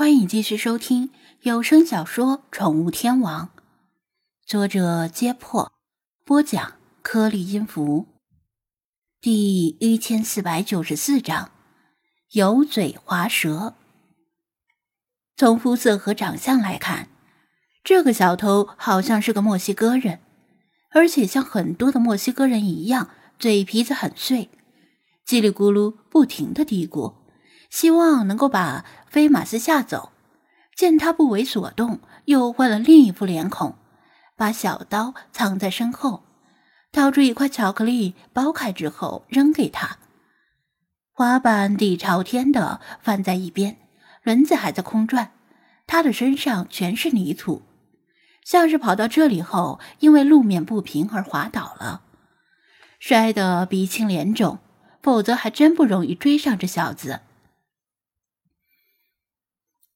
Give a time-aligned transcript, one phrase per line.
[0.00, 1.10] 欢迎继续收听
[1.42, 3.50] 有声小说《宠物天王》，
[4.46, 5.74] 作者：揭破，
[6.24, 6.72] 播讲：
[7.02, 8.06] 颗粒音符，
[9.20, 11.50] 第一千四百九十四章：
[12.30, 13.74] 油嘴滑舌。
[15.36, 17.10] 从肤色和长相来看，
[17.84, 20.20] 这个小偷好像是个墨西哥人，
[20.92, 24.48] 而且像很多的墨西哥人一样，嘴皮子很碎，
[25.26, 27.19] 叽里咕噜不停的嘀咕。
[27.70, 30.10] 希望能够把菲马斯吓走。
[30.76, 33.74] 见他不为所动，又换了另一副脸孔，
[34.36, 36.22] 把小刀藏在身后，
[36.90, 39.98] 掏出一块巧克力，剥开之后扔给他。
[41.12, 43.76] 滑板底朝天的放在一边，
[44.22, 45.32] 轮子还在空转，
[45.86, 47.62] 他的身上全是泥土，
[48.42, 52.04] 像是跑到这里后因为路面不平而滑倒了，
[52.98, 54.60] 摔得鼻青脸肿，
[55.02, 57.20] 否则还真不容易追上这小子。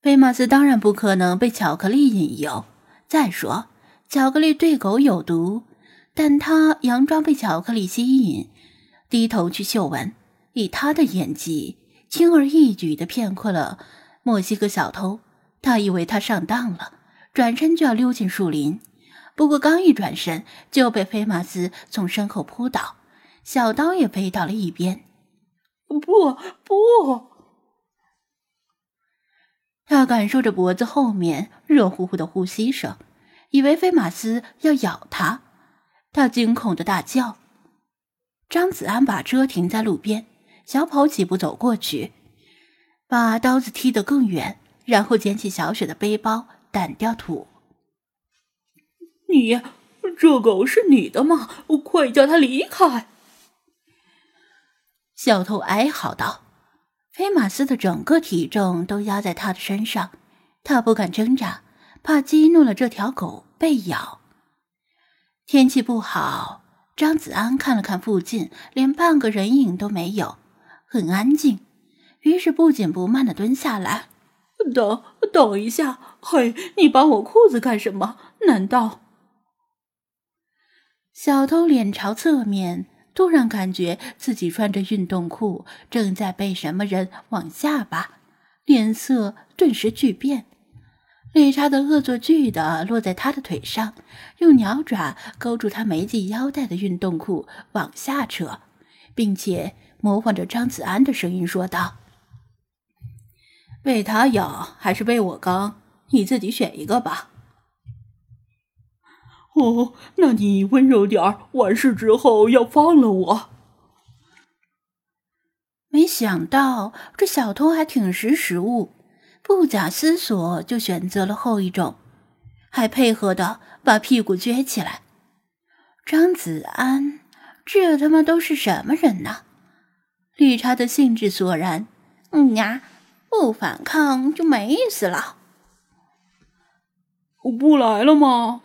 [0.04, 2.66] 菲马斯当然不可能被巧克力引诱。
[3.08, 3.68] 再说，
[4.06, 5.62] 巧克力对狗有毒，
[6.12, 8.50] 但他佯装被巧克力吸引，
[9.08, 10.12] 低头去嗅闻。
[10.52, 11.78] 以他的演技，
[12.10, 13.78] 轻而易举的骗过了
[14.22, 15.20] 墨西哥小偷。
[15.62, 16.92] 他以为他上当了，
[17.32, 18.80] 转身就要溜进树林。
[19.34, 22.96] 不过刚一转身，就被菲马斯从身后扑倒，
[23.42, 25.00] 小刀也飞到了一边。
[25.88, 27.33] 不不。
[29.86, 32.96] 他感受着脖子后面热乎乎的呼吸声，
[33.50, 35.42] 以为菲马斯要咬他，
[36.12, 37.36] 他惊恐的大叫。
[38.48, 40.26] 张子安把车停在路边，
[40.64, 42.12] 小跑几步走过去，
[43.06, 47.48] 把刀子踢得更远，然后捡起小雪的背包，掸掉土。
[49.28, 49.60] 你，
[50.18, 51.50] 这狗是你的吗？
[51.84, 53.08] 快叫它离开！
[55.14, 56.42] 小偷哀嚎道。
[57.14, 60.10] 菲马斯的整个体重都压在他的身上，
[60.64, 61.62] 他不敢挣扎，
[62.02, 64.18] 怕激怒了这条狗被咬。
[65.46, 66.64] 天气不好，
[66.96, 70.38] 张子安看了看附近，连半个人影都没有，
[70.88, 71.60] 很安静。
[72.22, 74.08] 于是不紧不慢的蹲下来，
[74.74, 75.00] 等
[75.32, 78.16] 等一下，嘿，你绑我裤子干什么？
[78.48, 79.02] 难道？
[81.12, 82.86] 小偷脸朝侧面。
[83.14, 88.18] 突然感觉自己穿着运动裤正在被什么人往下扒，
[88.64, 90.46] 脸色顿时巨变。
[91.32, 93.94] 理查德恶作剧的落在他的腿上，
[94.38, 98.60] 用鸟爪勾住他没系腰带的运动裤往下扯，
[99.14, 101.96] 并且模仿着张子安的声音说道
[103.82, 105.80] ：“被他咬还是被我刚？
[106.10, 107.30] 你自己选一个吧。”
[109.54, 113.50] 哦，那你温柔点儿，完事之后要放了我。
[115.88, 118.92] 没想到这小偷还挺识时务，
[119.42, 121.94] 不假思索就选择了后一种，
[122.68, 125.02] 还配合的把屁股撅起来。
[126.04, 127.20] 张子安，
[127.64, 129.42] 这他妈都是什么人呐？
[130.36, 131.86] 绿茶的兴致索然，
[132.30, 132.82] 嗯呀，
[133.30, 135.36] 不反抗就没意思了。
[137.44, 138.62] 我不来了吗？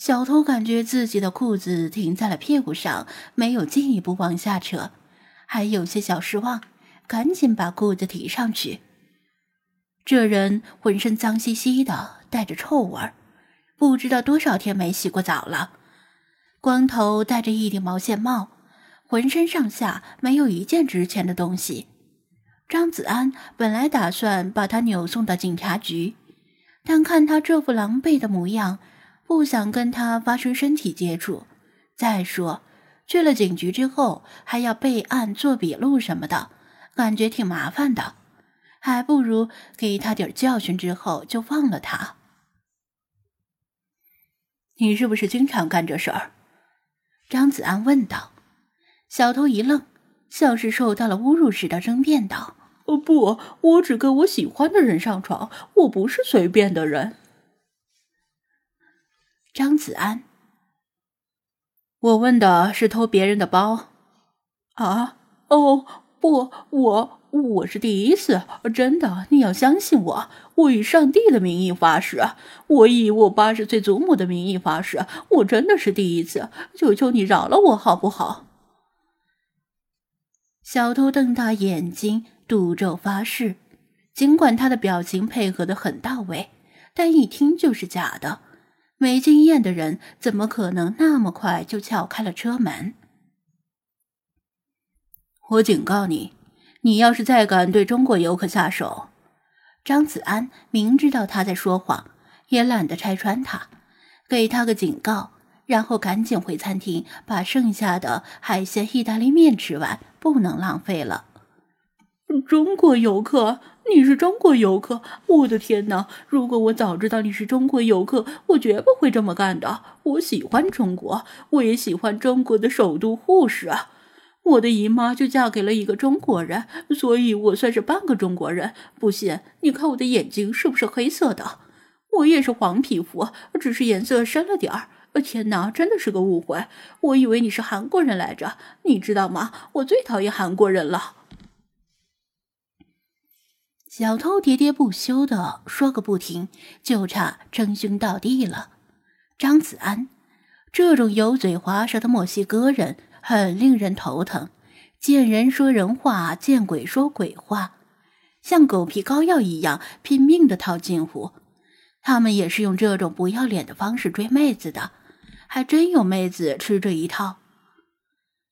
[0.00, 4.92] 小偷感觉自己的裤子停在了屁股上，没有进一步往下扯，
[5.44, 6.62] 还有些小失望，
[7.06, 8.80] 赶紧把裤子提上去。
[10.06, 13.12] 这人浑身脏兮兮的，带着臭味儿，
[13.76, 15.72] 不知道多少天没洗过澡了。
[16.62, 18.48] 光头戴着一顶毛线帽，
[19.06, 21.88] 浑身上下没有一件值钱的东西。
[22.66, 26.14] 张子安本来打算把他扭送到警察局，
[26.86, 28.78] 但看他这副狼狈的模样。
[29.30, 31.46] 不想跟他发生身体接触。
[31.94, 32.62] 再说，
[33.06, 36.50] 去了警局之后还要备案、做笔录什么的，
[36.96, 38.16] 感觉挺麻烦的。
[38.80, 42.16] 还不如给他点教训之后就放了他。
[44.78, 46.32] 你是不是经常干这事儿？
[47.28, 48.32] 张子安问道。
[49.08, 49.86] 小偷一愣，
[50.28, 52.56] 像是受到了侮辱似的，争辩道
[53.06, 57.14] ：“不，我只跟我喜欢的人上床，我不是随便的人。”
[59.52, 60.22] 张子安，
[61.98, 63.88] 我问的是偷别人的包，
[64.74, 65.16] 啊？
[65.48, 65.84] 哦，
[66.20, 68.42] 不，我我是第一次，
[68.72, 72.22] 真的，你要相信我，我以上帝的名义发誓，
[72.68, 78.46] 我以我八十岁祖母的名义发誓，我真的是第一次，求求你饶了我好不好？
[80.62, 83.56] 小偷瞪大眼睛，赌咒发誓，
[84.14, 86.50] 尽管他的表情配合的很到位，
[86.94, 88.42] 但一听就是假的。
[89.02, 92.92] 没经验的人怎么可能那么快就撬开了车门？
[95.52, 96.34] 我警告你，
[96.82, 99.08] 你要是再敢对中国游客下手，
[99.82, 102.10] 张子安明知道他在说谎，
[102.50, 103.68] 也懒得拆穿他，
[104.28, 105.30] 给他个警告，
[105.64, 111.24] 然后赶紧回餐厅把剩下的海鲜意大利面吃完，不能浪费了。
[112.46, 115.00] 中国游客，你是中国游客！
[115.26, 116.06] 我的天哪！
[116.28, 119.82] 如果我早知道你是中国游客，我绝不会这么干的。
[120.04, 123.90] 我喜欢中国，我也喜欢中国的首都护士啊。
[124.42, 128.72] 我的姨妈就嫁给了一个中国人，所以我算是半个中国人。
[128.98, 131.58] 不信，你看我的眼睛是不是黑色的？
[132.18, 133.28] 我也是黄皮肤，
[133.58, 134.88] 只是颜色深了点儿。
[135.22, 136.66] 天哪，真的是个误会！
[137.00, 138.56] 我以为你是韩国人来着。
[138.84, 139.50] 你知道吗？
[139.72, 141.16] 我最讨厌韩国人了。
[143.90, 146.46] 小偷喋喋不休的说个不停，
[146.80, 148.70] 就差称兄道弟了。
[149.36, 150.08] 张子安
[150.72, 152.96] 这种油嘴滑舌的墨西哥人。
[153.22, 154.48] 很令人头疼，
[154.98, 157.74] 见人说人话，见鬼说鬼话，
[158.40, 161.32] 像狗皮膏药一样拼命的套近乎。
[162.00, 164.92] 他们也是用这种不要脸的方式追妹子的，
[165.46, 167.40] 还真有妹子吃这一套。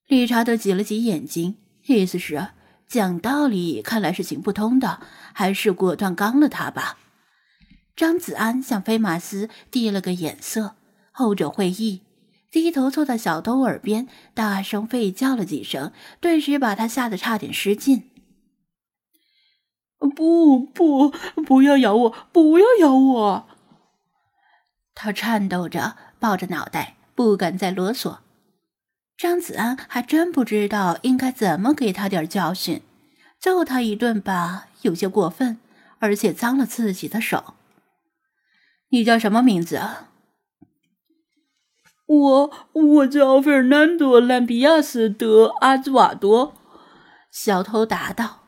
[0.05, 1.57] 理查德挤了挤眼睛，
[1.87, 2.49] 意思是
[2.89, 4.99] 讲道理看来是行不通的，
[5.33, 6.97] 还是果断刚了他吧。
[7.95, 10.75] 张子安向飞马斯递了个眼色，
[11.11, 12.01] 后者会意。
[12.51, 18.09] 低头凑到小偷耳边，大声吠叫了几声，顿时把他吓得差点失禁。
[20.15, 21.11] 不不，
[21.45, 22.09] 不要咬我！
[22.31, 23.47] 不要咬我！
[24.95, 28.17] 他颤抖着抱着脑袋，不敢再啰嗦。
[29.19, 32.81] 张子安还真不知道应该怎么给他点教训，
[33.37, 35.59] 揍他一顿吧，有些过分，
[35.99, 37.55] 而且脏了自己的手。
[38.91, 39.81] 你叫什么名字？
[42.05, 46.55] 我我叫费尔南多·兰比亚斯·德阿兹瓦多，
[47.29, 48.45] 小偷答道：“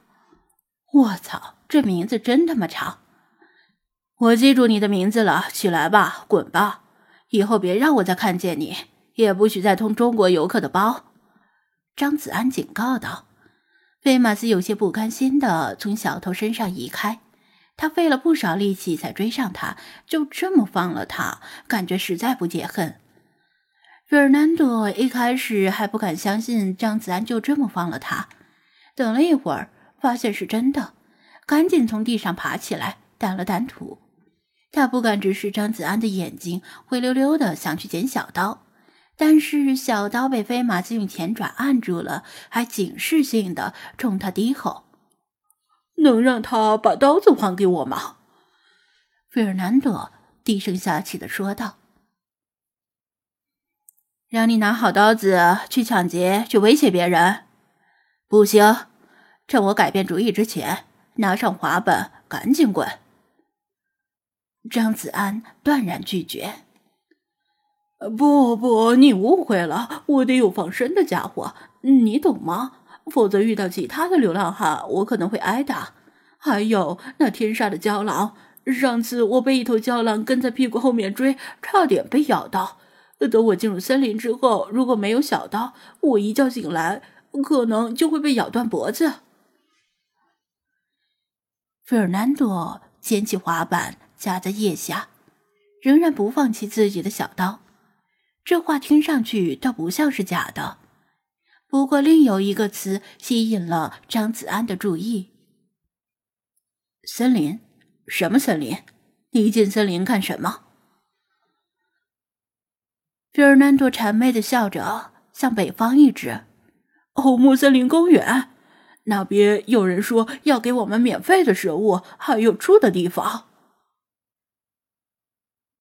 [0.93, 2.99] 我操，这名字真他妈长！
[4.19, 6.83] 我记住你的名字了，起来吧，滚吧，
[7.31, 8.77] 以后别让我再看见你，
[9.15, 11.05] 也不许再通中国游客的包。”
[11.95, 13.25] 张子安警告道。
[14.01, 17.19] 费马斯有些不甘心的从小偷身上移开，
[17.77, 19.77] 他费了不少力气才追上他，
[20.07, 22.95] 就这么放了他，感觉实在不解恨。
[24.07, 28.27] 费尔南多一开始还不敢相信张子安就这么放了他，
[28.95, 29.69] 等了一会儿，
[29.99, 30.93] 发现是真的，
[31.45, 33.99] 赶紧从地上爬起来，掸了掸土。
[34.71, 38.63] 他不敢直视张子安的眼睛，灰溜溜的想去捡小刀，
[39.15, 44.85] 但是小刀被飞马斯用前爪按住了，还警示性的冲他低吼
[45.97, 48.17] ：“能让他把刀子还给我吗？”
[49.29, 50.11] 费尔南多
[50.43, 51.77] 低声下气的说道。
[54.27, 57.43] 让你拿好刀子去抢劫，去威胁别人，
[58.27, 58.87] 不行！
[59.45, 60.85] 趁我改变主意之前，
[61.15, 62.99] 拿上滑板，赶紧滚！
[64.69, 66.53] 张子安断然拒绝。
[68.17, 72.71] 不不，你误会了，我得有防身的家伙，你懂吗？
[73.11, 75.93] 否则遇到其他的流浪汉，我可能会挨打。
[76.37, 82.77] 还有那天杀的郊狼，上次我被一头郊狼跟在屁股后面追，差点被咬到。
[83.29, 87.03] 等我进入森林之后，如果没有小刀，我一觉醒来
[87.43, 89.13] 可能就会被咬断脖子。
[91.83, 95.09] 费尔南多捡起滑板夹在腋下，
[95.83, 97.59] 仍然不放弃自己的小刀。
[98.43, 100.77] 这话听上去倒不像是假的，
[101.67, 105.31] 不过另有一个词吸引了张子安的注意：
[107.03, 107.59] 森林？
[108.07, 108.79] 什么森林？
[109.29, 110.63] 你进森林干什么？
[113.31, 116.41] 费尔南多谄媚的笑着，向北方一指
[117.13, 118.49] ：“欧木森林公园，
[119.05, 123.47] 那边有人说要给我们免费的食物，还有住的地方。”